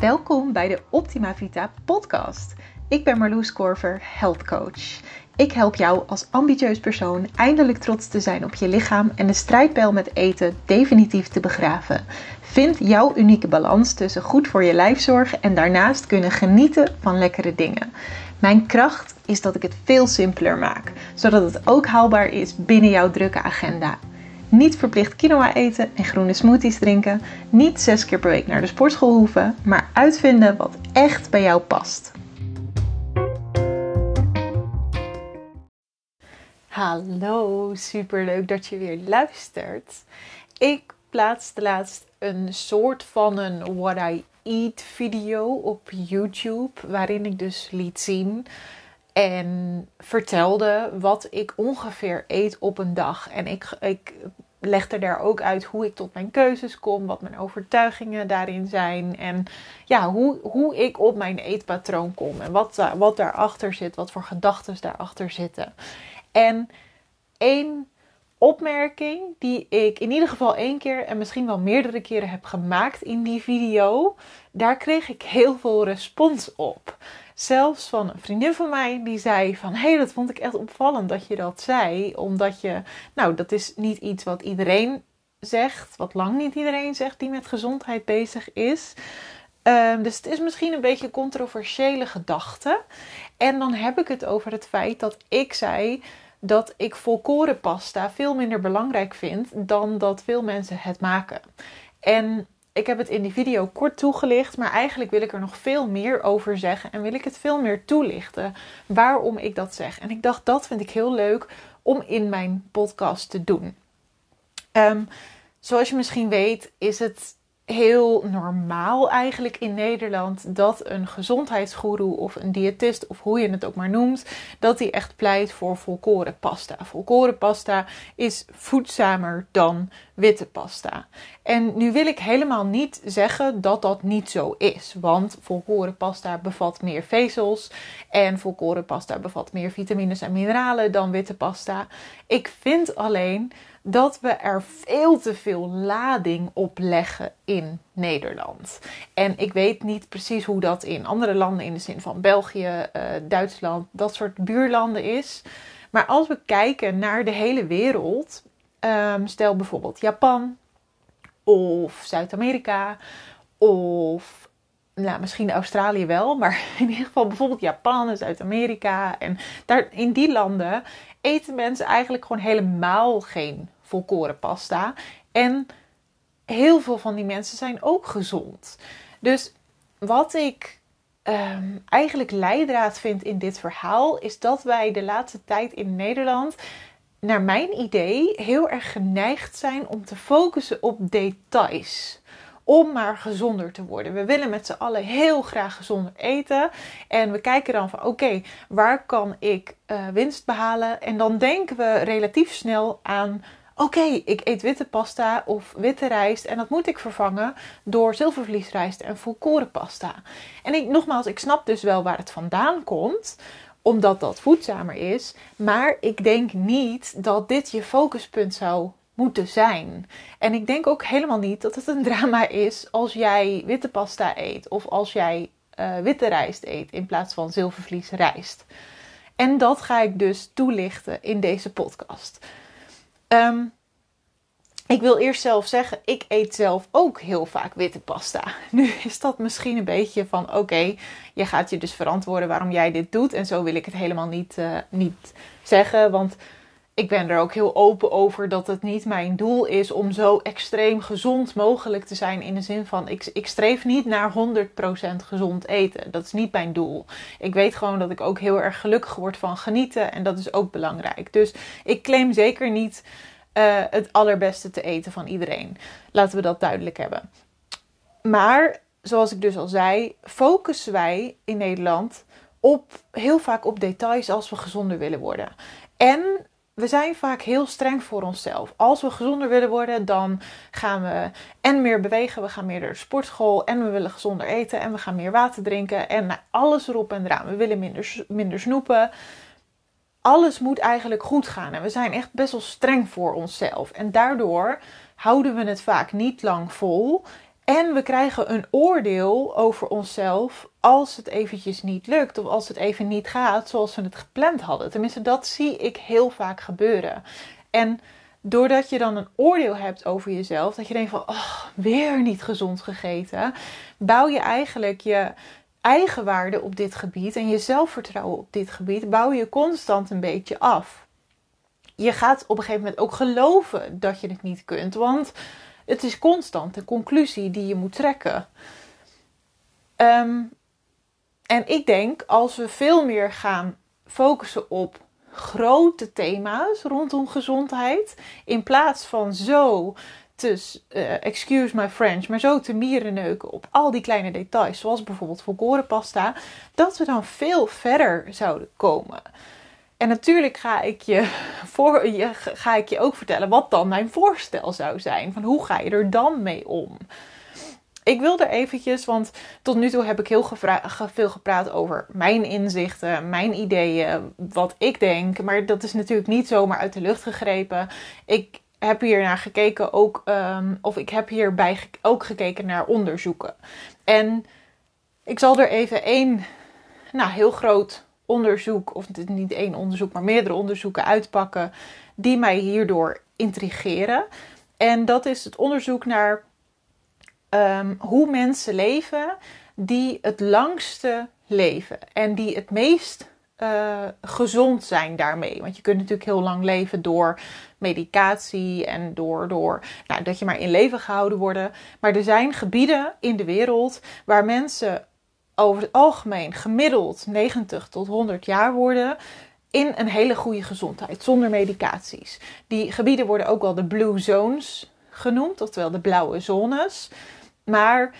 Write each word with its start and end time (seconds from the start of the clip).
Welkom 0.00 0.52
bij 0.52 0.68
de 0.68 0.80
Optima 0.90 1.34
Vita 1.34 1.70
podcast. 1.84 2.54
Ik 2.88 3.04
ben 3.04 3.18
Marloes 3.18 3.52
Korver, 3.52 4.00
health 4.02 4.44
coach. 4.44 5.00
Ik 5.36 5.52
help 5.52 5.74
jou 5.74 6.02
als 6.06 6.26
ambitieus 6.30 6.80
persoon 6.80 7.26
eindelijk 7.34 7.78
trots 7.78 8.08
te 8.08 8.20
zijn 8.20 8.44
op 8.44 8.54
je 8.54 8.68
lichaam 8.68 9.12
en 9.14 9.26
de 9.26 9.32
strijdpijl 9.32 9.92
met 9.92 10.16
eten 10.16 10.56
definitief 10.64 11.28
te 11.28 11.40
begraven. 11.40 12.04
Vind 12.40 12.76
jouw 12.78 13.12
unieke 13.16 13.48
balans 13.48 13.92
tussen 13.92 14.22
goed 14.22 14.48
voor 14.48 14.64
je 14.64 14.72
lijf 14.72 15.00
zorgen 15.00 15.42
en 15.42 15.54
daarnaast 15.54 16.06
kunnen 16.06 16.30
genieten 16.30 16.94
van 17.00 17.18
lekkere 17.18 17.54
dingen. 17.54 17.92
Mijn 18.38 18.66
kracht 18.66 19.14
is 19.26 19.40
dat 19.40 19.54
ik 19.54 19.62
het 19.62 19.76
veel 19.84 20.06
simpeler 20.06 20.58
maak, 20.58 20.92
zodat 21.14 21.52
het 21.52 21.66
ook 21.66 21.86
haalbaar 21.86 22.28
is 22.28 22.56
binnen 22.56 22.90
jouw 22.90 23.10
drukke 23.10 23.42
agenda. 23.42 23.98
Niet 24.50 24.76
verplicht 24.76 25.16
quinoa 25.16 25.54
eten 25.54 25.90
en 25.94 26.04
groene 26.04 26.32
smoothies 26.32 26.78
drinken. 26.78 27.20
Niet 27.50 27.80
zes 27.80 28.04
keer 28.04 28.18
per 28.18 28.30
week 28.30 28.46
naar 28.46 28.60
de 28.60 28.66
sportschool 28.66 29.16
hoeven, 29.16 29.56
maar 29.62 29.90
uitvinden 29.92 30.56
wat 30.56 30.76
echt 30.92 31.30
bij 31.30 31.42
jou 31.42 31.60
past. 31.60 32.12
Hallo, 36.68 37.72
super 37.74 38.24
leuk 38.24 38.48
dat 38.48 38.66
je 38.66 38.78
weer 38.78 38.98
luistert. 39.06 40.04
Ik 40.58 40.82
plaatste 41.10 41.62
laatst 41.62 42.06
een 42.18 42.54
soort 42.54 43.02
van 43.02 43.38
een 43.38 43.76
What 43.76 43.96
I 43.96 44.24
Eat 44.42 44.82
video 44.82 45.54
op 45.54 45.90
YouTube, 45.90 46.70
waarin 46.86 47.26
ik 47.26 47.38
dus 47.38 47.68
liet 47.70 48.00
zien 48.00 48.46
en 49.18 49.88
vertelde 49.98 50.90
wat 50.98 51.26
ik 51.30 51.52
ongeveer 51.56 52.24
eet 52.26 52.56
op 52.58 52.78
een 52.78 52.94
dag. 52.94 53.30
En 53.30 53.46
ik, 53.46 53.76
ik 53.80 54.14
legde 54.60 54.98
daar 54.98 55.20
ook 55.20 55.42
uit 55.42 55.64
hoe 55.64 55.86
ik 55.86 55.94
tot 55.94 56.14
mijn 56.14 56.30
keuzes 56.30 56.78
kom, 56.78 57.06
wat 57.06 57.22
mijn 57.22 57.38
overtuigingen 57.38 58.26
daarin 58.26 58.66
zijn. 58.66 59.16
En 59.16 59.44
ja, 59.84 60.10
hoe, 60.10 60.38
hoe 60.42 60.76
ik 60.76 61.00
op 61.00 61.16
mijn 61.16 61.38
eetpatroon 61.38 62.14
kom 62.14 62.40
en 62.40 62.52
wat, 62.52 62.90
wat 62.96 63.16
daarachter 63.16 63.74
zit, 63.74 63.96
wat 63.96 64.10
voor 64.10 64.22
gedachten 64.22 64.76
daarachter 64.80 65.30
zitten. 65.30 65.74
En 66.32 66.68
één 67.36 67.88
opmerking 68.38 69.22
die 69.38 69.66
ik 69.68 69.98
in 69.98 70.10
ieder 70.10 70.28
geval 70.28 70.56
één 70.56 70.78
keer 70.78 71.04
en 71.04 71.18
misschien 71.18 71.46
wel 71.46 71.58
meerdere 71.58 72.00
keren 72.00 72.28
heb 72.28 72.44
gemaakt 72.44 73.02
in 73.02 73.22
die 73.22 73.42
video, 73.42 74.16
daar 74.50 74.76
kreeg 74.76 75.08
ik 75.08 75.22
heel 75.22 75.56
veel 75.56 75.84
respons 75.84 76.54
op. 76.54 76.96
Zelfs 77.38 77.88
van 77.88 78.08
een 78.08 78.18
vriendin 78.18 78.54
van 78.54 78.68
mij 78.68 79.00
die 79.04 79.18
zei 79.18 79.56
van... 79.56 79.74
hé, 79.74 79.88
hey, 79.88 79.98
dat 79.98 80.12
vond 80.12 80.30
ik 80.30 80.38
echt 80.38 80.54
opvallend 80.54 81.08
dat 81.08 81.26
je 81.26 81.36
dat 81.36 81.60
zei. 81.60 82.14
Omdat 82.14 82.60
je... 82.60 82.82
Nou, 83.14 83.34
dat 83.34 83.52
is 83.52 83.72
niet 83.76 83.98
iets 83.98 84.24
wat 84.24 84.42
iedereen 84.42 85.02
zegt. 85.40 85.96
Wat 85.96 86.14
lang 86.14 86.36
niet 86.36 86.54
iedereen 86.54 86.94
zegt 86.94 87.18
die 87.18 87.28
met 87.28 87.46
gezondheid 87.46 88.04
bezig 88.04 88.52
is. 88.52 88.92
Um, 89.62 90.02
dus 90.02 90.16
het 90.16 90.26
is 90.26 90.40
misschien 90.40 90.72
een 90.72 90.80
beetje 90.80 91.10
controversiële 91.10 92.06
gedachte. 92.06 92.82
En 93.36 93.58
dan 93.58 93.74
heb 93.74 93.98
ik 93.98 94.08
het 94.08 94.24
over 94.24 94.52
het 94.52 94.66
feit 94.66 95.00
dat 95.00 95.16
ik 95.28 95.52
zei 95.52 96.02
dat 96.38 96.74
ik 96.76 96.94
volkorenpasta 96.94 98.10
veel 98.10 98.34
minder 98.34 98.60
belangrijk 98.60 99.14
vind 99.14 99.48
dan 99.54 99.98
dat 99.98 100.22
veel 100.22 100.42
mensen 100.42 100.78
het 100.78 101.00
maken. 101.00 101.40
En 102.00 102.46
ik 102.78 102.86
heb 102.86 102.98
het 102.98 103.08
in 103.08 103.22
die 103.22 103.32
video 103.32 103.66
kort 103.66 103.96
toegelicht, 103.96 104.56
maar 104.56 104.72
eigenlijk 104.72 105.10
wil 105.10 105.22
ik 105.22 105.32
er 105.32 105.40
nog 105.40 105.56
veel 105.56 105.88
meer 105.88 106.22
over 106.22 106.58
zeggen 106.58 106.92
en 106.92 107.02
wil 107.02 107.14
ik 107.14 107.24
het 107.24 107.38
veel 107.38 107.60
meer 107.60 107.84
toelichten 107.84 108.54
waarom 108.86 109.38
ik 109.38 109.54
dat 109.54 109.74
zeg. 109.74 110.00
En 110.00 110.10
ik 110.10 110.22
dacht, 110.22 110.46
dat 110.46 110.66
vind 110.66 110.80
ik 110.80 110.90
heel 110.90 111.14
leuk 111.14 111.46
om 111.82 112.02
in 112.06 112.28
mijn 112.28 112.68
podcast 112.70 113.30
te 113.30 113.44
doen. 113.44 113.76
Um, 114.72 115.08
zoals 115.60 115.88
je 115.88 115.96
misschien 115.96 116.28
weet, 116.28 116.72
is 116.78 116.98
het 116.98 117.36
heel 117.70 118.24
normaal 118.30 119.10
eigenlijk 119.10 119.56
in 119.56 119.74
Nederland 119.74 120.56
dat 120.56 120.80
een 120.84 121.06
gezondheidsgoeroe 121.06 122.16
of 122.16 122.36
een 122.36 122.52
diëtist 122.52 123.06
of 123.06 123.20
hoe 123.20 123.40
je 123.40 123.50
het 123.50 123.64
ook 123.64 123.74
maar 123.74 123.90
noemt, 123.90 124.24
dat 124.58 124.78
die 124.78 124.90
echt 124.90 125.16
pleit 125.16 125.52
voor 125.52 125.76
volkoren 125.76 126.38
pasta. 126.38 126.76
Volkoren 126.84 127.38
pasta 127.38 127.86
is 128.14 128.44
voedzamer 128.50 129.46
dan 129.50 129.90
witte 130.14 130.46
pasta. 130.46 131.06
En 131.42 131.72
nu 131.76 131.92
wil 131.92 132.06
ik 132.06 132.18
helemaal 132.18 132.64
niet 132.64 133.00
zeggen 133.04 133.60
dat 133.60 133.82
dat 133.82 134.02
niet 134.02 134.30
zo 134.30 134.54
is, 134.58 134.94
want 135.00 135.38
volkoren 135.40 135.96
pasta 135.96 136.38
bevat 136.38 136.82
meer 136.82 137.02
vezels 137.02 137.70
en 138.10 138.38
volkoren 138.38 138.84
pasta 138.84 139.18
bevat 139.18 139.52
meer 139.52 139.70
vitamines 139.70 140.20
en 140.20 140.32
mineralen 140.32 140.92
dan 140.92 141.10
witte 141.10 141.34
pasta. 141.34 141.86
Ik 142.26 142.52
vind 142.60 142.96
alleen 142.96 143.52
dat 143.82 144.20
we 144.20 144.28
er 144.28 144.62
veel 144.62 145.18
te 145.18 145.34
veel 145.34 145.68
lading 145.68 146.50
op 146.52 146.78
leggen 146.78 147.32
in 147.44 147.80
Nederland. 147.92 148.80
En 149.14 149.38
ik 149.38 149.52
weet 149.52 149.82
niet 149.82 150.08
precies 150.08 150.44
hoe 150.44 150.60
dat 150.60 150.82
in 150.82 151.06
andere 151.06 151.34
landen, 151.34 151.66
in 151.66 151.72
de 151.72 151.78
zin 151.78 152.00
van 152.00 152.20
België, 152.20 152.86
uh, 152.92 153.02
Duitsland, 153.22 153.86
dat 153.90 154.14
soort 154.14 154.34
buurlanden 154.36 155.02
is. 155.02 155.42
Maar 155.90 156.06
als 156.06 156.28
we 156.28 156.38
kijken 156.46 156.98
naar 156.98 157.24
de 157.24 157.30
hele 157.30 157.66
wereld, 157.66 158.42
um, 158.80 159.26
stel 159.26 159.56
bijvoorbeeld 159.56 160.00
Japan 160.00 160.56
of 161.44 162.02
Zuid-Amerika 162.04 162.96
of 163.58 164.48
nou, 164.94 165.20
misschien 165.20 165.50
Australië 165.50 166.06
wel, 166.06 166.34
maar 166.34 166.60
in 166.78 166.90
ieder 166.90 167.06
geval 167.06 167.26
bijvoorbeeld 167.26 167.60
Japan 167.60 168.08
en 168.08 168.16
Zuid-Amerika. 168.16 169.18
En 169.18 169.38
daar, 169.64 169.88
in 169.90 170.12
die 170.12 170.32
landen 170.32 170.82
eten 171.20 171.54
mensen 171.54 171.86
eigenlijk 171.86 172.24
gewoon 172.24 172.42
helemaal 172.42 173.20
geen 173.20 173.68
volkoren 173.82 174.38
pasta. 174.38 174.94
En 175.32 175.66
heel 176.44 176.80
veel 176.80 176.98
van 176.98 177.14
die 177.14 177.24
mensen 177.24 177.56
zijn 177.56 177.82
ook 177.82 178.06
gezond. 178.06 178.78
Dus 179.20 179.52
wat 179.98 180.34
ik 180.34 180.80
um, 181.22 181.82
eigenlijk 181.88 182.30
leidraad 182.30 182.98
vind 182.98 183.22
in 183.22 183.38
dit 183.38 183.58
verhaal, 183.58 184.18
is 184.18 184.38
dat 184.38 184.62
wij 184.62 184.92
de 184.92 185.02
laatste 185.02 185.44
tijd 185.44 185.72
in 185.72 185.96
Nederland, 185.96 186.54
naar 187.20 187.42
mijn 187.42 187.78
idee, 187.78 188.32
heel 188.36 188.68
erg 188.68 188.92
geneigd 188.92 189.56
zijn 189.56 189.88
om 189.88 190.04
te 190.04 190.16
focussen 190.16 190.82
op 190.82 191.10
details 191.10 192.20
om 192.68 192.92
maar 192.92 193.16
gezonder 193.16 193.72
te 193.72 193.84
worden. 193.84 194.12
We 194.12 194.24
willen 194.24 194.50
met 194.50 194.66
z'n 194.66 194.72
allen 194.78 195.02
heel 195.02 195.42
graag 195.42 195.76
gezonder 195.76 196.12
eten. 196.16 196.70
En 197.08 197.32
we 197.32 197.40
kijken 197.40 197.72
dan 197.72 197.88
van 197.90 198.02
oké, 198.04 198.42
waar 198.68 199.06
kan 199.06 199.36
ik 199.38 199.76
uh, 199.86 200.08
winst 200.08 200.46
behalen? 200.46 201.00
En 201.00 201.18
dan 201.18 201.38
denken 201.38 201.76
we 201.76 201.98
relatief 201.98 202.52
snel 202.52 203.00
aan 203.02 203.44
oké, 203.76 204.00
ik 204.24 204.40
eet 204.44 204.62
witte 204.62 204.84
pasta 204.84 205.42
of 205.46 205.74
witte 205.76 206.06
rijst 206.06 206.44
en 206.44 206.56
dat 206.56 206.68
moet 206.68 206.86
ik 206.86 206.98
vervangen 206.98 207.54
door 207.82 208.14
zilvervliesrijst 208.14 209.00
en 209.00 209.16
volkorenpasta. 209.16 210.14
En 210.62 210.74
ik, 210.74 210.88
nogmaals, 210.88 211.26
ik 211.26 211.38
snap 211.38 211.66
dus 211.66 211.82
wel 211.82 212.02
waar 212.02 212.18
het 212.18 212.30
vandaan 212.30 212.84
komt, 212.84 213.36
omdat 213.82 214.20
dat 214.20 214.40
voedzamer 214.40 214.94
is, 214.94 215.34
maar 215.56 215.96
ik 216.00 216.24
denk 216.24 216.52
niet 216.52 217.24
dat 217.24 217.48
dit 217.48 217.70
je 217.70 217.82
focuspunt 217.82 218.54
zou 218.54 218.90
moeten 219.18 219.48
zijn. 219.48 220.10
En 220.38 220.54
ik 220.54 220.66
denk 220.66 220.86
ook 220.86 221.04
helemaal 221.04 221.38
niet 221.38 221.62
dat 221.62 221.74
het 221.74 221.86
een 221.86 222.02
drama 222.02 222.48
is 222.48 222.92
als 222.92 223.12
jij 223.12 223.62
witte 223.66 223.88
pasta 223.88 224.38
eet 224.38 224.68
of 224.68 224.86
als 224.86 225.12
jij 225.12 225.50
uh, 225.80 225.98
witte 225.98 226.28
rijst 226.28 226.64
eet 226.64 226.90
in 226.90 227.06
plaats 227.06 227.34
van 227.34 227.52
zilvervlies 227.52 228.10
rijst. 228.10 228.64
En 229.36 229.58
dat 229.58 229.80
ga 229.80 230.00
ik 230.00 230.18
dus 230.18 230.50
toelichten 230.54 231.22
in 231.22 231.40
deze 231.40 231.72
podcast. 231.72 232.46
Um, 233.28 233.72
ik 234.86 235.00
wil 235.00 235.18
eerst 235.18 235.40
zelf 235.40 235.66
zeggen, 235.66 235.98
ik 236.04 236.24
eet 236.28 236.54
zelf 236.54 236.88
ook 236.90 237.20
heel 237.20 237.46
vaak 237.46 237.74
witte 237.74 238.00
pasta. 238.00 238.42
Nu 238.70 238.90
is 239.04 239.20
dat 239.20 239.38
misschien 239.38 239.76
een 239.76 239.84
beetje 239.84 240.26
van, 240.26 240.54
oké, 240.54 240.94
je 241.34 241.46
gaat 241.46 241.70
je 241.70 241.78
dus 241.78 241.92
verantwoorden 241.92 242.48
waarom 242.48 242.70
jij 242.70 242.92
dit 242.92 243.12
doet. 243.12 243.32
En 243.32 243.46
zo 243.46 243.62
wil 243.62 243.74
ik 243.74 243.84
het 243.84 243.94
helemaal 243.94 244.26
niet, 244.26 244.56
uh, 244.58 244.78
niet 244.88 245.32
zeggen, 245.62 246.10
want 246.10 246.36
ik 246.98 247.08
ben 247.08 247.28
er 247.28 247.38
ook 247.38 247.54
heel 247.54 247.76
open 247.76 248.10
over 248.10 248.48
dat 248.48 248.66
het 248.66 248.82
niet 248.82 249.04
mijn 249.04 249.36
doel 249.36 249.64
is 249.64 249.90
om 249.90 250.12
zo 250.12 250.38
extreem 250.38 251.00
gezond 251.00 251.54
mogelijk 251.54 252.04
te 252.04 252.14
zijn. 252.14 252.42
In 252.42 252.54
de 252.54 252.60
zin 252.60 252.86
van, 252.86 253.08
ik, 253.08 253.30
ik 253.32 253.46
streef 253.46 253.84
niet 253.84 254.04
naar 254.04 254.32
100% 254.32 254.34
gezond 255.24 255.68
eten. 255.68 256.10
Dat 256.10 256.24
is 256.24 256.32
niet 256.32 256.52
mijn 256.52 256.72
doel. 256.72 257.04
Ik 257.38 257.54
weet 257.54 257.74
gewoon 257.74 257.98
dat 257.98 258.10
ik 258.10 258.20
ook 258.20 258.38
heel 258.38 258.62
erg 258.62 258.80
gelukkig 258.80 259.14
word 259.14 259.36
van 259.36 259.56
genieten. 259.56 260.12
En 260.12 260.22
dat 260.22 260.38
is 260.38 260.52
ook 260.52 260.72
belangrijk. 260.72 261.32
Dus 261.32 261.54
ik 261.84 262.02
claim 262.02 262.32
zeker 262.32 262.70
niet 262.70 263.04
uh, 263.54 263.82
het 263.90 264.12
allerbeste 264.12 264.70
te 264.70 264.82
eten 264.82 265.12
van 265.12 265.26
iedereen. 265.26 265.76
Laten 266.12 266.36
we 266.36 266.42
dat 266.42 266.60
duidelijk 266.60 266.96
hebben. 266.96 267.30
Maar, 268.22 268.80
zoals 269.02 269.32
ik 269.32 269.40
dus 269.40 269.56
al 269.56 269.68
zei, 269.68 270.16
focussen 270.22 270.92
wij 270.92 271.36
in 271.44 271.56
Nederland 271.56 272.24
op, 272.60 272.92
heel 273.10 273.38
vaak 273.38 273.64
op 273.64 273.80
details 273.80 274.30
als 274.30 274.50
we 274.50 274.56
gezonder 274.56 274.98
willen 274.98 275.18
worden. 275.18 275.52
En 275.96 276.46
we 276.78 276.86
zijn 276.86 277.14
vaak 277.14 277.42
heel 277.42 277.66
streng 277.66 278.02
voor 278.02 278.22
onszelf. 278.22 278.74
Als 278.76 279.00
we 279.00 279.10
gezonder 279.10 279.48
willen 279.48 279.68
worden, 279.68 280.04
dan 280.04 280.40
gaan 280.70 281.02
we 281.02 281.30
en 281.60 281.82
meer 281.82 282.00
bewegen. 282.00 282.42
We 282.42 282.48
gaan 282.48 282.66
meer 282.66 282.80
naar 282.80 282.88
de 282.88 282.94
sportschool. 282.94 283.64
En 283.64 283.84
we 283.84 283.90
willen 283.90 284.10
gezonder 284.10 284.46
eten. 284.46 284.80
En 284.80 284.92
we 284.92 284.98
gaan 284.98 285.14
meer 285.14 285.30
water 285.30 285.62
drinken. 285.62 286.08
En 286.08 286.26
nou, 286.26 286.40
alles 286.50 286.88
erop 286.88 287.12
en 287.12 287.24
eraan. 287.24 287.46
We 287.46 287.56
willen 287.56 287.78
minder, 287.78 288.24
minder 288.28 288.60
snoepen. 288.60 289.10
Alles 290.20 290.58
moet 290.58 290.78
eigenlijk 290.78 291.22
goed 291.22 291.48
gaan. 291.48 291.72
En 291.72 291.82
we 291.82 291.88
zijn 291.88 292.12
echt 292.12 292.32
best 292.32 292.52
wel 292.52 292.60
streng 292.60 293.08
voor 293.08 293.34
onszelf. 293.34 293.90
En 293.90 294.10
daardoor 294.10 294.78
houden 295.14 295.54
we 295.54 295.64
het 295.64 295.80
vaak 295.80 296.12
niet 296.12 296.42
lang 296.42 296.72
vol. 296.72 297.24
En 297.68 297.94
we 297.94 298.02
krijgen 298.02 298.52
een 298.52 298.64
oordeel 298.70 299.56
over 299.56 299.88
onszelf 299.88 300.68
als 300.80 301.16
het 301.16 301.26
eventjes 301.26 301.82
niet 301.82 302.06
lukt 302.06 302.38
of 302.38 302.46
als 302.46 302.68
het 302.68 302.76
even 302.76 303.08
niet 303.08 303.28
gaat 303.28 303.68
zoals 303.68 303.94
we 303.94 304.02
het 304.02 304.16
gepland 304.16 304.60
hadden. 304.60 304.90
Tenminste, 304.90 305.22
dat 305.22 305.46
zie 305.46 305.76
ik 305.76 305.96
heel 305.96 306.30
vaak 306.30 306.60
gebeuren. 306.60 307.22
En 307.70 308.00
doordat 308.40 308.90
je 308.90 308.98
dan 308.98 309.16
een 309.16 309.28
oordeel 309.36 309.76
hebt 309.76 310.06
over 310.06 310.32
jezelf, 310.32 310.74
dat 310.74 310.88
je 310.88 310.94
denkt 310.94 311.10
van, 311.10 311.22
oh, 311.26 311.64
weer 311.74 312.22
niet 312.22 312.42
gezond 312.42 312.80
gegeten, 312.80 313.54
bouw 313.96 314.28
je 314.28 314.40
eigenlijk 314.40 315.00
je 315.00 315.32
eigenwaarde 315.80 316.60
op 316.60 316.76
dit 316.76 316.94
gebied 316.94 317.36
en 317.36 317.48
je 317.48 317.58
zelfvertrouwen 317.58 318.38
op 318.38 318.52
dit 318.52 318.70
gebied, 318.70 319.10
bouw 319.10 319.32
je 319.32 319.48
constant 319.48 320.10
een 320.10 320.20
beetje 320.20 320.58
af. 320.58 321.06
Je 321.94 322.12
gaat 322.12 322.44
op 322.46 322.56
een 322.56 322.64
gegeven 322.64 322.82
moment 322.82 323.00
ook 323.00 323.12
geloven 323.12 324.00
dat 324.00 324.20
je 324.20 324.28
het 324.28 324.42
niet 324.42 324.64
kunt, 324.64 324.94
want 324.94 325.32
het 325.88 326.02
is 326.02 326.18
constant 326.18 326.76
een 326.76 326.84
conclusie 326.84 327.50
die 327.50 327.66
je 327.66 327.74
moet 327.74 327.92
trekken. 327.92 328.48
Ehm, 329.96 330.42
en 331.46 331.66
ik 331.66 331.86
denk 331.86 332.22
als 332.26 332.56
we 332.56 332.68
veel 332.68 333.04
meer 333.04 333.32
gaan 333.32 333.76
focussen 334.06 334.70
op 334.70 335.00
grote 335.30 336.12
thema's 336.12 336.82
rondom 336.82 337.28
gezondheid, 337.28 338.16
in 338.44 338.62
plaats 338.62 339.04
van 339.04 339.34
zo 339.34 339.94
te, 340.34 340.78
uh, 340.88 341.24
excuse 341.24 341.76
my 341.76 341.88
French, 341.88 342.28
maar 342.28 342.40
zo 342.40 342.60
te 342.60 342.72
mierenneuken 342.74 343.50
op 343.50 343.66
al 343.70 343.90
die 343.90 344.00
kleine 344.00 344.30
details, 344.30 344.78
zoals 344.80 345.02
bijvoorbeeld 345.02 345.42
volkorenpasta, 345.42 346.34
dat 346.74 346.96
we 346.96 347.04
dan 347.04 347.24
veel 347.24 347.66
verder 347.66 348.26
zouden 348.30 348.68
komen. 348.76 349.22
En 349.98 350.08
natuurlijk 350.08 350.56
ga 350.56 350.80
ik, 350.80 351.02
je 351.02 351.22
voor, 351.74 352.06
je, 352.06 352.30
ga 352.34 352.76
ik 352.76 352.88
je 352.88 353.00
ook 353.00 353.14
vertellen 353.14 353.48
wat 353.48 353.70
dan 353.70 353.88
mijn 353.88 354.10
voorstel 354.10 354.72
zou 354.72 355.00
zijn. 355.00 355.32
Van 355.32 355.42
hoe 355.42 355.64
ga 355.64 355.78
je 355.78 355.90
er 355.90 356.10
dan 356.10 356.42
mee 356.42 356.68
om? 356.68 356.96
Ik 358.02 358.20
wil 358.20 358.38
er 358.38 358.48
eventjes, 358.48 359.04
want 359.04 359.30
tot 359.62 359.76
nu 359.76 359.90
toe 359.90 360.04
heb 360.04 360.20
ik 360.20 360.28
heel 360.28 360.48
veel 361.12 361.30
gepraat 361.30 361.70
over 361.70 362.06
mijn 362.08 362.44
inzichten, 362.44 363.28
mijn 363.28 363.54
ideeën, 363.54 364.32
wat 364.36 364.74
ik 364.78 365.00
denk. 365.00 365.42
Maar 365.42 365.66
dat 365.66 365.82
is 365.82 365.92
natuurlijk 365.92 366.28
niet 366.28 366.48
zomaar 366.48 366.78
uit 366.78 366.92
de 366.92 367.00
lucht 367.00 367.22
gegrepen. 367.22 367.88
Ik 368.26 368.60
heb 368.78 369.00
hier 369.00 369.22
naar 369.22 369.38
gekeken 369.38 369.92
ook, 369.92 370.22
ehm, 370.24 370.74
of 370.80 370.96
ik 370.96 371.08
heb 371.08 371.28
hierbij 371.28 371.78
ook 372.02 372.24
gekeken 372.24 372.66
naar 372.66 372.86
onderzoeken. 372.86 373.54
En 374.04 374.44
ik 375.24 375.38
zal 375.38 375.58
er 375.58 375.68
even 375.68 376.02
één, 376.02 376.44
nou 377.12 377.30
heel 377.30 377.50
groot 377.50 378.06
onderzoek, 378.28 378.94
of 378.94 379.06
niet 379.26 379.52
één 379.52 379.74
onderzoek, 379.74 380.12
maar 380.12 380.22
meerdere 380.22 380.54
onderzoeken 380.54 381.04
uitpakken 381.04 381.72
die 382.14 382.36
mij 382.36 382.56
hierdoor 382.56 383.20
intrigeren. 383.36 384.24
En 384.76 385.04
dat 385.04 385.26
is 385.26 385.44
het 385.44 385.56
onderzoek 385.56 386.04
naar 386.04 386.44
um, 387.50 387.96
hoe 387.98 388.30
mensen 388.30 388.74
leven 388.74 389.36
die 389.74 390.18
het 390.22 390.40
langste 390.40 391.28
leven 391.46 391.98
en 392.12 392.34
die 392.34 392.54
het 392.54 392.70
meest 392.70 393.30
uh, 393.58 393.98
gezond 394.22 394.84
zijn 394.84 395.16
daarmee. 395.16 395.60
Want 395.60 395.76
je 395.76 395.82
kunt 395.82 395.96
natuurlijk 395.96 396.24
heel 396.24 396.42
lang 396.42 396.64
leven 396.64 397.02
door 397.02 397.40
medicatie 397.78 398.86
en 398.86 399.14
door, 399.14 399.48
door 399.48 399.80
nou, 400.06 400.22
dat 400.22 400.38
je 400.38 400.44
maar 400.44 400.60
in 400.60 400.70
leven 400.70 401.00
gehouden 401.00 401.38
wordt. 401.38 401.58
Maar 402.00 402.16
er 402.16 402.22
zijn 402.22 402.52
gebieden 402.52 403.14
in 403.20 403.36
de 403.36 403.44
wereld 403.44 404.00
waar 404.24 404.44
mensen 404.44 405.06
over 405.58 405.82
het 405.82 405.92
algemeen 405.92 406.52
gemiddeld 406.52 407.26
90 407.26 407.88
tot 407.88 408.06
100 408.06 408.44
jaar 408.44 408.72
worden 408.72 409.16
in 409.70 409.92
een 409.96 410.08
hele 410.08 410.34
goede 410.34 410.62
gezondheid, 410.62 411.22
zonder 411.22 411.50
medicaties. 411.50 412.40
Die 412.66 412.92
gebieden 412.92 413.26
worden 413.26 413.46
ook 413.46 413.62
wel 413.62 413.74
de 413.74 413.84
blue 413.84 414.18
zones 414.18 414.90
genoemd, 415.10 415.60
oftewel 415.60 415.90
de 415.90 416.00
blauwe 416.00 416.40
zones. 416.40 417.10
Maar 417.64 418.14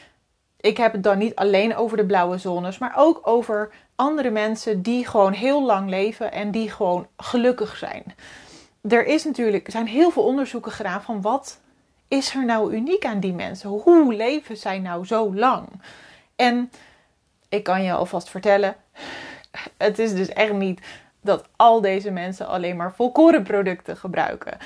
ik 0.60 0.76
heb 0.76 0.92
het 0.92 1.02
dan 1.02 1.18
niet 1.18 1.34
alleen 1.34 1.76
over 1.76 1.96
de 1.96 2.06
blauwe 2.06 2.38
zones, 2.38 2.78
maar 2.78 2.92
ook 2.96 3.20
over 3.22 3.70
andere 3.94 4.30
mensen 4.30 4.82
die 4.82 5.06
gewoon 5.06 5.32
heel 5.32 5.64
lang 5.64 5.88
leven 5.88 6.32
en 6.32 6.50
die 6.50 6.70
gewoon 6.70 7.06
gelukkig 7.16 7.76
zijn. 7.76 8.14
Er 8.88 9.06
is 9.06 9.24
natuurlijk, 9.24 9.66
er 9.66 9.72
zijn 9.72 9.86
heel 9.86 10.10
veel 10.10 10.22
onderzoeken 10.22 10.72
gedaan 10.72 11.02
van 11.02 11.20
wat 11.20 11.58
is 12.08 12.34
er 12.34 12.44
nou 12.44 12.74
uniek 12.74 13.04
aan 13.04 13.20
die 13.20 13.32
mensen? 13.32 13.70
Hoe 13.70 14.14
leven 14.14 14.56
zij 14.56 14.78
nou 14.78 15.06
zo 15.06 15.34
lang? 15.34 15.68
En 16.36 16.70
ik 17.48 17.62
kan 17.62 17.82
je 17.82 17.92
alvast 17.92 18.30
vertellen, 18.30 18.76
het 19.76 19.98
is 19.98 20.14
dus 20.14 20.28
echt 20.28 20.52
niet 20.52 20.80
dat 21.20 21.48
al 21.56 21.80
deze 21.80 22.10
mensen 22.10 22.46
alleen 22.46 22.76
maar 22.76 22.94
volkorenproducten 22.94 23.96
gebruiken. 23.96 24.58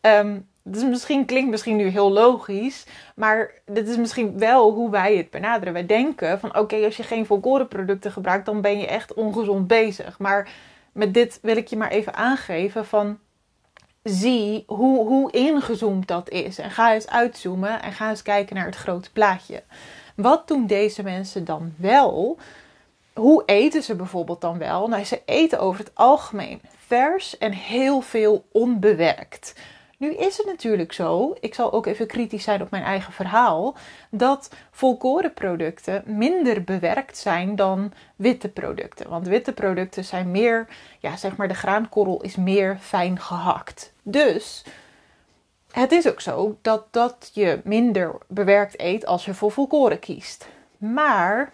Um, 0.00 0.48
dus 0.62 0.82
misschien 0.84 1.24
klinkt 1.24 1.50
misschien 1.50 1.76
nu 1.76 1.86
heel 1.86 2.12
logisch, 2.12 2.86
maar 3.14 3.52
dit 3.66 3.88
is 3.88 3.96
misschien 3.96 4.38
wel 4.38 4.72
hoe 4.72 4.90
wij 4.90 5.16
het 5.16 5.30
benaderen. 5.30 5.72
Wij 5.72 5.86
denken 5.86 6.40
van 6.40 6.58
oké, 6.58 6.84
als 6.84 6.96
je 6.96 7.02
geen 7.02 7.26
volkorenproducten 7.26 8.12
gebruikt, 8.12 8.46
dan 8.46 8.60
ben 8.60 8.78
je 8.78 8.86
echt 8.86 9.14
ongezond 9.14 9.66
bezig. 9.66 10.18
Maar 10.18 10.48
met 10.92 11.14
dit 11.14 11.38
wil 11.42 11.56
ik 11.56 11.68
je 11.68 11.76
maar 11.76 11.90
even 11.90 12.14
aangeven 12.14 12.86
van 12.86 13.18
zie 14.02 14.64
hoe, 14.66 15.06
hoe 15.06 15.32
ingezoomd 15.32 16.08
dat 16.08 16.30
is. 16.30 16.58
En 16.58 16.70
ga 16.70 16.94
eens 16.94 17.08
uitzoomen 17.08 17.82
en 17.82 17.92
ga 17.92 18.08
eens 18.08 18.22
kijken 18.22 18.56
naar 18.56 18.66
het 18.66 18.76
grote 18.76 19.12
plaatje. 19.12 19.62
Wat 20.22 20.48
doen 20.48 20.66
deze 20.66 21.02
mensen 21.02 21.44
dan 21.44 21.74
wel? 21.76 22.38
Hoe 23.12 23.42
eten 23.46 23.82
ze 23.82 23.94
bijvoorbeeld 23.94 24.40
dan 24.40 24.58
wel? 24.58 24.88
Nou, 24.88 25.04
ze 25.04 25.22
eten 25.24 25.60
over 25.60 25.80
het 25.80 25.94
algemeen 25.94 26.60
vers 26.86 27.38
en 27.38 27.52
heel 27.52 28.00
veel 28.00 28.44
onbewerkt. 28.52 29.54
Nu 29.96 30.14
is 30.14 30.36
het 30.36 30.46
natuurlijk 30.46 30.92
zo, 30.92 31.36
ik 31.40 31.54
zal 31.54 31.72
ook 31.72 31.86
even 31.86 32.06
kritisch 32.06 32.44
zijn 32.44 32.62
op 32.62 32.70
mijn 32.70 32.82
eigen 32.82 33.12
verhaal, 33.12 33.76
dat 34.10 34.50
volkorenproducten 34.70 36.02
minder 36.06 36.64
bewerkt 36.64 37.18
zijn 37.18 37.56
dan 37.56 37.92
witte 38.16 38.48
producten. 38.48 39.08
Want 39.08 39.26
witte 39.26 39.52
producten 39.52 40.04
zijn 40.04 40.30
meer, 40.30 40.68
ja, 40.98 41.16
zeg 41.16 41.36
maar, 41.36 41.48
de 41.48 41.54
graankorrel 41.54 42.22
is 42.22 42.36
meer 42.36 42.78
fijn 42.80 43.20
gehakt. 43.20 43.92
Dus 44.02 44.64
het 45.70 45.92
is 45.92 46.08
ook 46.08 46.20
zo 46.20 46.58
dat, 46.62 46.84
dat 46.90 47.30
je 47.32 47.60
minder 47.64 48.14
bewerkt 48.26 48.80
eet 48.80 49.06
als 49.06 49.24
je 49.24 49.34
voor 49.34 49.50
volkoren 49.50 49.98
kiest. 49.98 50.48
Maar 50.78 51.52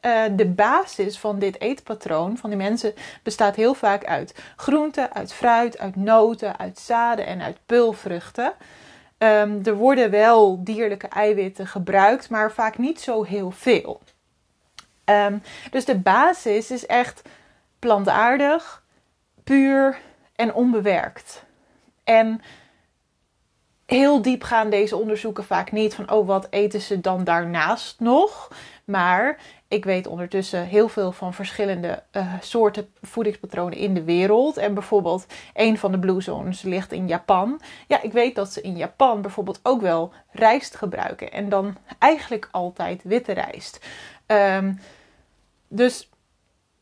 uh, 0.00 0.22
de 0.32 0.46
basis 0.46 1.18
van 1.18 1.38
dit 1.38 1.60
eetpatroon 1.60 2.36
van 2.36 2.50
die 2.50 2.58
mensen 2.58 2.94
bestaat 3.22 3.56
heel 3.56 3.74
vaak 3.74 4.04
uit 4.04 4.34
groenten, 4.56 5.12
uit 5.12 5.32
fruit, 5.32 5.78
uit 5.78 5.96
noten, 5.96 6.58
uit 6.58 6.78
zaden 6.78 7.26
en 7.26 7.42
uit 7.42 7.58
pulvruchten. 7.66 8.52
Um, 9.18 9.60
er 9.64 9.74
worden 9.74 10.10
wel 10.10 10.64
dierlijke 10.64 11.08
eiwitten 11.08 11.66
gebruikt, 11.66 12.30
maar 12.30 12.52
vaak 12.52 12.78
niet 12.78 13.00
zo 13.00 13.22
heel 13.22 13.50
veel. 13.50 14.00
Um, 15.04 15.42
dus 15.70 15.84
de 15.84 15.98
basis 15.98 16.70
is 16.70 16.86
echt 16.86 17.22
plantaardig, 17.78 18.82
puur 19.44 19.98
en 20.36 20.54
onbewerkt. 20.54 21.42
En 22.04 22.42
heel 23.86 24.22
diep 24.22 24.42
gaan 24.42 24.70
deze 24.70 24.96
onderzoeken 24.96 25.44
vaak 25.44 25.72
niet 25.72 25.94
van, 25.94 26.10
oh, 26.10 26.26
wat 26.26 26.46
eten 26.50 26.80
ze 26.80 27.00
dan 27.00 27.24
daarnaast 27.24 28.00
nog? 28.00 28.48
Maar 28.84 29.38
ik 29.68 29.84
weet 29.84 30.06
ondertussen 30.06 30.64
heel 30.64 30.88
veel 30.88 31.12
van 31.12 31.34
verschillende 31.34 32.02
uh, 32.12 32.32
soorten 32.40 32.88
voedingspatronen 33.02 33.78
in 33.78 33.94
de 33.94 34.04
wereld. 34.04 34.56
En 34.56 34.74
bijvoorbeeld 34.74 35.26
een 35.54 35.78
van 35.78 35.92
de 35.92 35.98
blue 35.98 36.20
zones 36.20 36.62
ligt 36.62 36.92
in 36.92 37.08
Japan. 37.08 37.60
Ja, 37.86 38.02
ik 38.02 38.12
weet 38.12 38.34
dat 38.34 38.52
ze 38.52 38.60
in 38.60 38.76
Japan 38.76 39.22
bijvoorbeeld 39.22 39.60
ook 39.62 39.80
wel 39.80 40.12
rijst 40.30 40.76
gebruiken. 40.76 41.32
En 41.32 41.48
dan 41.48 41.76
eigenlijk 41.98 42.48
altijd 42.50 43.02
witte 43.04 43.32
rijst. 43.32 43.86
Um, 44.26 44.80
dus 45.68 46.10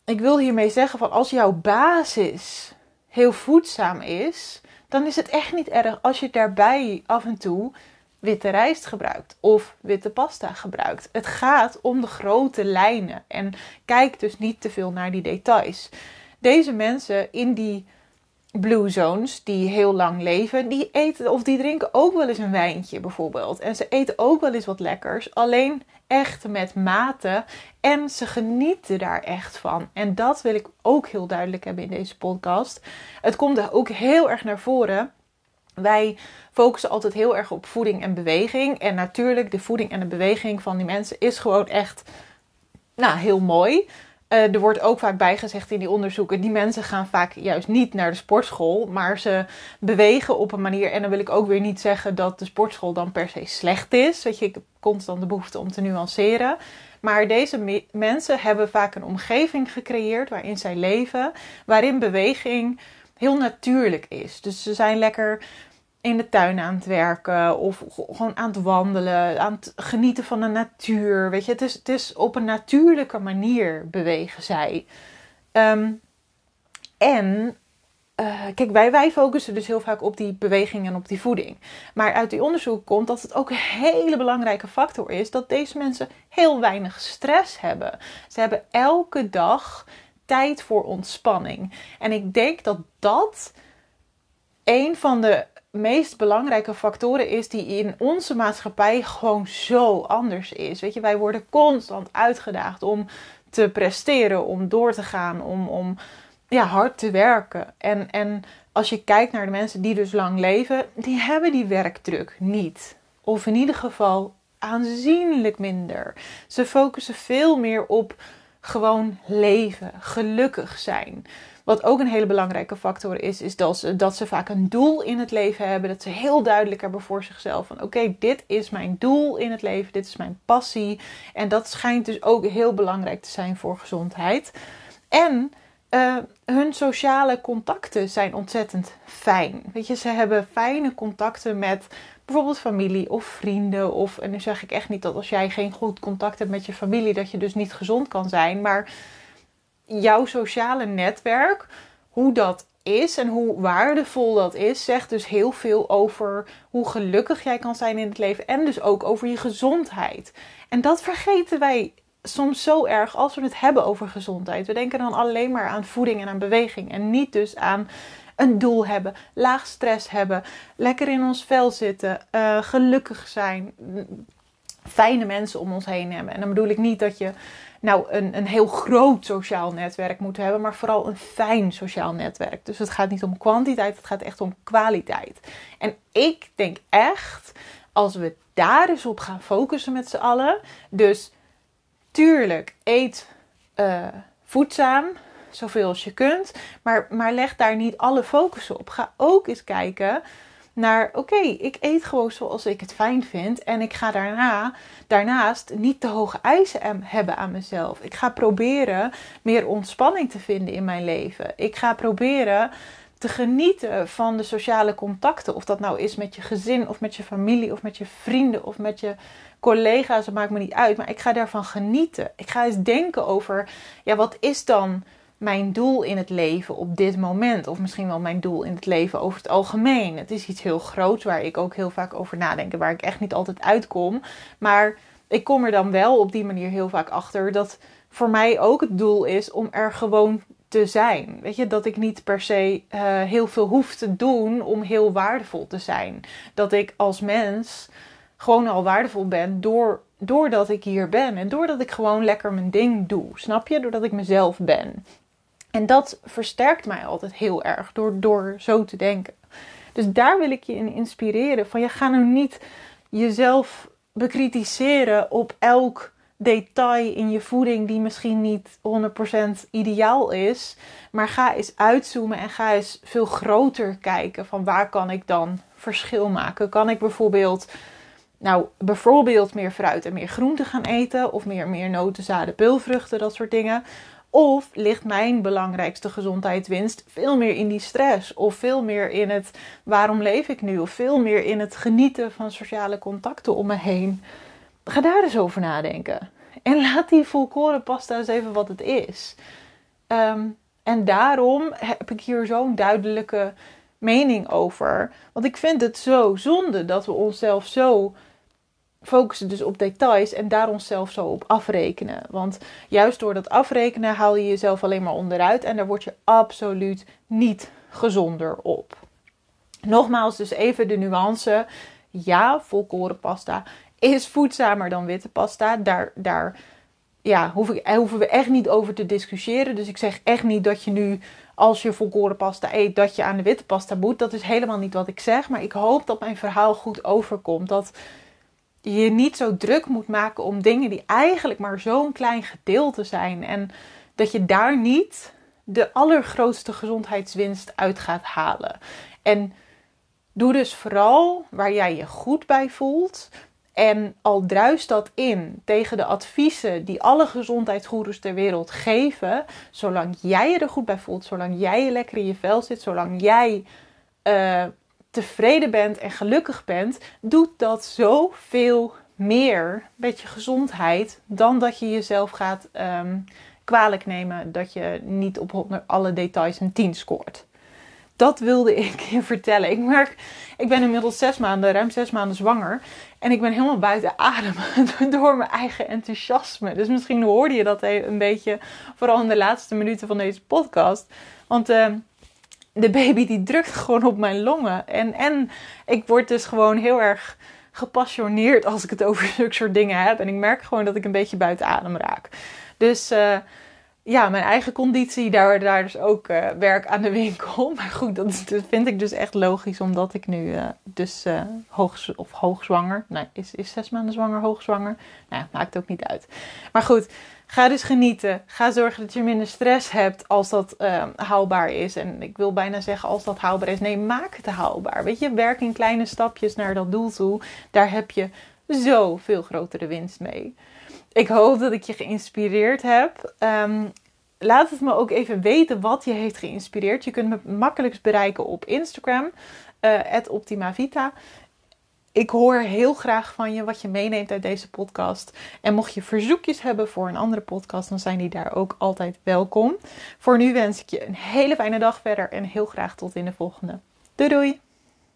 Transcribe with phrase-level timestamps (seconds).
[0.04, 2.74] ik wil hiermee zeggen van als jouw basis
[3.08, 4.60] heel voedzaam is,
[4.94, 7.72] dan is het echt niet erg als je daarbij af en toe
[8.18, 11.08] witte rijst gebruikt of witte pasta gebruikt.
[11.12, 13.52] Het gaat om de grote lijnen en
[13.84, 15.88] kijk dus niet te veel naar die details.
[16.38, 17.86] Deze mensen in die
[18.60, 22.50] blue zones die heel lang leven, die eten of die drinken ook wel eens een
[22.50, 23.58] wijntje bijvoorbeeld.
[23.58, 27.44] En ze eten ook wel eens wat lekkers, alleen echt met mate
[27.80, 29.88] en ze genieten daar echt van.
[29.92, 32.80] En dat wil ik ook heel duidelijk hebben in deze podcast.
[33.20, 35.12] Het komt er ook heel erg naar voren
[35.74, 36.16] wij
[36.52, 38.78] focussen altijd heel erg op voeding en beweging.
[38.78, 42.02] En natuurlijk, de voeding en de beweging van die mensen is gewoon echt
[42.96, 43.88] nou, heel mooi.
[44.34, 47.94] Uh, er wordt ook vaak bijgezegd in die onderzoeken: die mensen gaan vaak juist niet
[47.94, 49.44] naar de sportschool, maar ze
[49.78, 50.92] bewegen op een manier.
[50.92, 53.92] En dan wil ik ook weer niet zeggen dat de sportschool dan per se slecht
[53.92, 54.22] is.
[54.22, 56.56] Weet je, ik constant de behoefte om te nuanceren.
[57.00, 61.32] Maar deze mensen hebben vaak een omgeving gecreëerd waarin zij leven,
[61.66, 62.80] waarin beweging
[63.16, 64.40] heel natuurlijk is.
[64.40, 65.44] Dus ze zijn lekker
[66.04, 70.40] in de tuin aan het werken of gewoon aan het wandelen, aan het genieten van
[70.40, 71.30] de natuur.
[71.30, 74.86] Weet je, het is, het is op een natuurlijke manier bewegen zij.
[75.52, 75.92] Ehm,
[76.98, 77.56] en
[78.20, 81.58] uh, kijk, wij, wij focussen dus heel vaak op die beweging en op die voeding.
[81.94, 85.78] Maar uit die onderzoek komt dat het ook een hele belangrijke factor is dat deze
[85.78, 87.98] mensen heel weinig stress hebben.
[88.28, 89.86] Ze hebben elke dag
[90.24, 91.72] tijd voor ontspanning.
[91.98, 93.52] En ik denk dat dat
[94.64, 100.80] een van de meest belangrijke factoren is die in onze maatschappij gewoon zo anders is.
[100.80, 103.06] Weet je, wij worden constant uitgedaagd om
[103.50, 105.96] te presteren, om door te gaan, om, om
[106.48, 107.74] ja, hard te werken.
[107.78, 111.64] En, en als je kijkt naar de mensen die dus lang leven, die hebben die
[111.64, 112.96] werkdruk niet.
[113.20, 116.14] Of in ieder geval aanzienlijk minder.
[116.46, 118.14] Ze focussen veel meer op
[118.60, 121.24] gewoon leven, gelukkig zijn.
[121.64, 125.02] Wat ook een hele belangrijke factor is, is dat ze, dat ze vaak een doel
[125.02, 125.90] in het leven hebben.
[125.90, 129.62] Dat ze heel duidelijk hebben voor zichzelf van oké, dit is mijn doel in het
[129.62, 131.00] leven, dit is mijn passie.
[131.32, 134.52] En dat schijnt dus ook heel belangrijk te zijn voor gezondheid.
[135.08, 135.52] En
[135.90, 139.62] uh, hun sociale contacten zijn ontzettend fijn.
[139.72, 141.86] Weet je, ze hebben fijne contacten met
[142.24, 143.92] bijvoorbeeld familie of vrienden.
[143.92, 146.66] Of, en nu zeg ik echt niet dat als jij geen goed contact hebt met
[146.66, 148.60] je familie, dat je dus niet gezond kan zijn.
[148.60, 148.92] Maar
[149.86, 151.66] jouw sociale netwerk,
[152.08, 157.42] hoe dat is en hoe waardevol dat is, zegt dus heel veel over hoe gelukkig
[157.44, 158.46] jij kan zijn in het leven.
[158.46, 160.32] En dus ook over je gezondheid.
[160.68, 164.66] En dat vergeten wij soms zo erg als we het hebben over gezondheid.
[164.66, 166.92] We denken dan alleen maar aan voeding en aan beweging.
[166.92, 167.88] En niet dus aan
[168.36, 170.42] een doel hebben, laag stress hebben,
[170.76, 173.74] lekker in ons vel zitten, uh, gelukkig zijn,
[174.88, 176.34] fijne mensen om ons heen hebben.
[176.34, 177.32] En dan bedoel ik niet dat je
[177.80, 182.66] nou een, een heel groot sociaal netwerk moet hebben, maar vooral een fijn sociaal netwerk.
[182.66, 185.40] Dus het gaat niet om kwantiteit, het gaat echt om kwaliteit.
[185.78, 187.52] En ik denk echt,
[187.92, 190.58] als we daar eens op gaan focussen met z'n allen,
[190.90, 191.32] dus
[192.10, 193.28] tuurlijk, eet
[193.76, 194.06] uh,
[194.44, 195.04] voedzaam,
[195.50, 196.52] zoveel als je kunt.
[196.82, 198.88] Maar, maar leg daar niet alle focus op.
[198.88, 200.22] Ga ook eens kijken
[200.74, 203.62] naar, oké, ik eet gewoon zoals ik het fijn vind.
[203.62, 204.74] En ik ga daarna,
[205.06, 208.00] daarnaast niet te hoge eisen hebben aan mezelf.
[208.00, 209.12] Ik ga proberen
[209.42, 211.52] meer ontspanning te vinden in mijn leven.
[211.56, 212.70] Ik ga proberen
[213.18, 215.54] te genieten van de sociale contacten.
[215.54, 218.64] Of dat nou is met je gezin, of met je familie, of met je vrienden,
[218.64, 219.14] of met je
[219.60, 220.24] collega's.
[220.24, 220.96] Dat maakt me niet uit.
[220.96, 222.30] Maar ik ga daarvan genieten.
[222.36, 223.68] Ik ga eens denken over,
[224.04, 225.02] ja, wat is dan
[225.44, 227.66] mijn doel in het leven op dit moment?
[227.66, 230.18] Of misschien wel mijn doel in het leven over het algemeen.
[230.18, 232.76] Het is iets heel groots waar ik ook heel vaak over nadenk.
[232.76, 234.22] Waar ik echt niet altijd uitkom.
[234.58, 234.98] Maar
[235.28, 238.80] ik kom er dan wel op die manier heel vaak achter dat voor mij ook
[238.80, 241.38] het doel is om er gewoon te zijn.
[241.42, 245.12] Weet je, dat ik niet per se uh, heel veel hoef te doen om heel
[245.12, 246.20] waardevol te zijn.
[246.54, 247.88] Dat ik als mens
[248.36, 251.36] gewoon al waardevol ben door, doordat ik hier ben.
[251.36, 253.26] En doordat ik gewoon lekker mijn ding doe.
[253.34, 253.80] Snap je?
[253.80, 255.04] Doordat ik mezelf ben.
[255.74, 259.34] En dat versterkt mij altijd heel erg door, door zo te denken.
[259.92, 261.66] Dus daar wil ik je in inspireren.
[261.66, 262.60] Van je ga nou niet
[263.08, 268.78] jezelf bekritiseren op elk detail in je voeding die misschien niet
[269.66, 270.76] 100% ideaal is.
[271.10, 275.60] Maar ga eens uitzoomen en ga eens veel groter kijken van waar kan ik dan
[275.74, 276.68] verschil maken.
[276.68, 277.72] Kan ik bijvoorbeeld,
[278.38, 283.18] nou, bijvoorbeeld meer fruit en meer groente gaan eten of meer, meer noten, zaden, peulvruchten,
[283.18, 283.84] dat soort dingen.
[284.34, 288.34] Of ligt mijn belangrijkste gezondheidswinst veel meer in die stress?
[288.34, 289.50] Of veel meer in het
[289.82, 290.78] waarom leef ik nu?
[290.78, 294.22] Of veel meer in het genieten van sociale contacten om me heen?
[294.84, 296.30] Ga daar eens over nadenken.
[296.62, 299.34] En laat die volkoren pasta eens even wat het is.
[300.06, 300.46] Ehm,
[300.82, 303.52] en daarom heb ik hier zo'n duidelijke
[303.98, 305.12] mening over.
[305.32, 308.14] Want ik vind het zo zonde dat we onszelf zo
[309.04, 312.22] focussen dus op details en daar onszelf zo op afrekenen.
[312.30, 312.58] Want
[312.88, 317.04] juist door dat afrekenen haal je jezelf alleen maar onderuit en daar word je absoluut
[317.26, 318.96] niet gezonder op.
[319.80, 321.66] Nogmaals, dus even de nuance.
[322.10, 323.62] Ja, volkoren pasta
[323.98, 325.76] is voedzamer dan witte pasta.
[325.76, 326.58] Daar, daar
[327.22, 329.76] ja, hoeven we echt niet over te discussiëren.
[329.76, 331.20] Dus ik zeg echt niet dat je nu,
[331.54, 334.18] als je volkoren pasta eet, dat je aan de witte pasta moet.
[334.18, 335.48] Dat is helemaal niet wat ik zeg.
[335.48, 337.68] Maar ik hoop dat mijn verhaal goed overkomt.
[337.68, 337.90] Dat
[338.84, 343.44] je niet zo druk moet maken om dingen die eigenlijk maar zo'n klein gedeelte zijn.
[343.44, 343.70] En
[344.14, 348.78] dat je daar niet de allergrootste gezondheidswinst uit gaat halen.
[349.22, 349.52] En
[350.32, 353.28] doe dus vooral waar jij je goed bij voelt.
[353.72, 360.16] En al druist dat in tegen de adviezen die alle gezondheidsgoeroes ter wereld geven, zolang
[360.20, 363.20] jij je er goed bij voelt, zolang jij je lekker in je vel zit, zolang
[363.20, 363.64] jij
[364.24, 364.64] uh,
[365.14, 371.90] tevreden bent en gelukkig bent, doet dat zoveel meer met je gezondheid dan dat je
[371.90, 373.24] jezelf gaat um,
[373.64, 377.46] kwalijk nemen dat je niet op alle details een 10 scoort.
[378.16, 379.70] Dat wilde ik je vertellen.
[379.70, 380.16] Ik merk,
[380.56, 382.80] ik ben inmiddels zes maanden, ruim zes maanden zwanger.
[383.18, 384.54] En ik ben helemaal buiten adem
[385.20, 386.74] door mijn eigen enthousiasme.
[386.74, 388.58] Dus misschien hoorde je dat een beetje,
[388.94, 391.12] vooral in de laatste minuten van deze podcast.
[391.46, 391.86] Want uh,
[392.74, 394.88] de baby die drukt gewoon op mijn longen.
[394.88, 395.50] En, en
[395.86, 397.36] ik word dus gewoon heel erg
[397.70, 400.20] gepassioneerd als ik het over zulke soort dingen heb.
[400.20, 402.28] En ik merk gewoon dat ik een beetje buiten adem raak.
[402.76, 403.36] Dus uh,
[404.02, 407.70] ja, mijn eigen conditie, daar, daar dus ook uh, werk aan de winkel.
[407.76, 411.24] Maar goed, dat, vind ik dus echt logisch, omdat ik nu uh, dus
[411.68, 414.96] hoog, of hoogzwanger, nee, is, is zes maanden zwanger, hoogzwanger?
[415.28, 416.28] Nou, maakt ook niet uit.
[416.72, 417.08] Maar goed,
[417.46, 418.42] ga dus genieten.
[418.46, 420.74] Ga zorgen dat je minder stress hebt als dat
[421.16, 421.96] haalbaar is.
[421.96, 423.80] En ik wil bijna zeggen als dat haalbaar is.
[423.80, 425.04] Nee, maak het haalbaar.
[425.04, 427.40] Weet je, werk in kleine stapjes naar dat doel toe.
[427.70, 428.28] Daar heb je
[428.66, 430.54] zoveel grotere winst mee.
[431.12, 433.34] Ik hoop dat ik je geïnspireerd heb.
[433.38, 433.92] Um,
[434.38, 437.04] laat het me ook even weten wat je heeft geïnspireerd.
[437.04, 439.30] Je kunt me makkelijkst bereiken op Instagram,
[439.80, 441.12] uh, @optimavita.
[442.14, 445.38] Ik hoor heel graag van je wat je meeneemt uit deze podcast.
[445.60, 449.18] En mocht je verzoekjes hebben voor een andere podcast, dan zijn die daar ook altijd
[449.22, 449.76] welkom.
[450.18, 453.24] Voor nu wens ik je een hele fijne dag verder en heel graag tot in
[453.24, 453.78] de volgende.
[454.14, 454.63] Doei doei!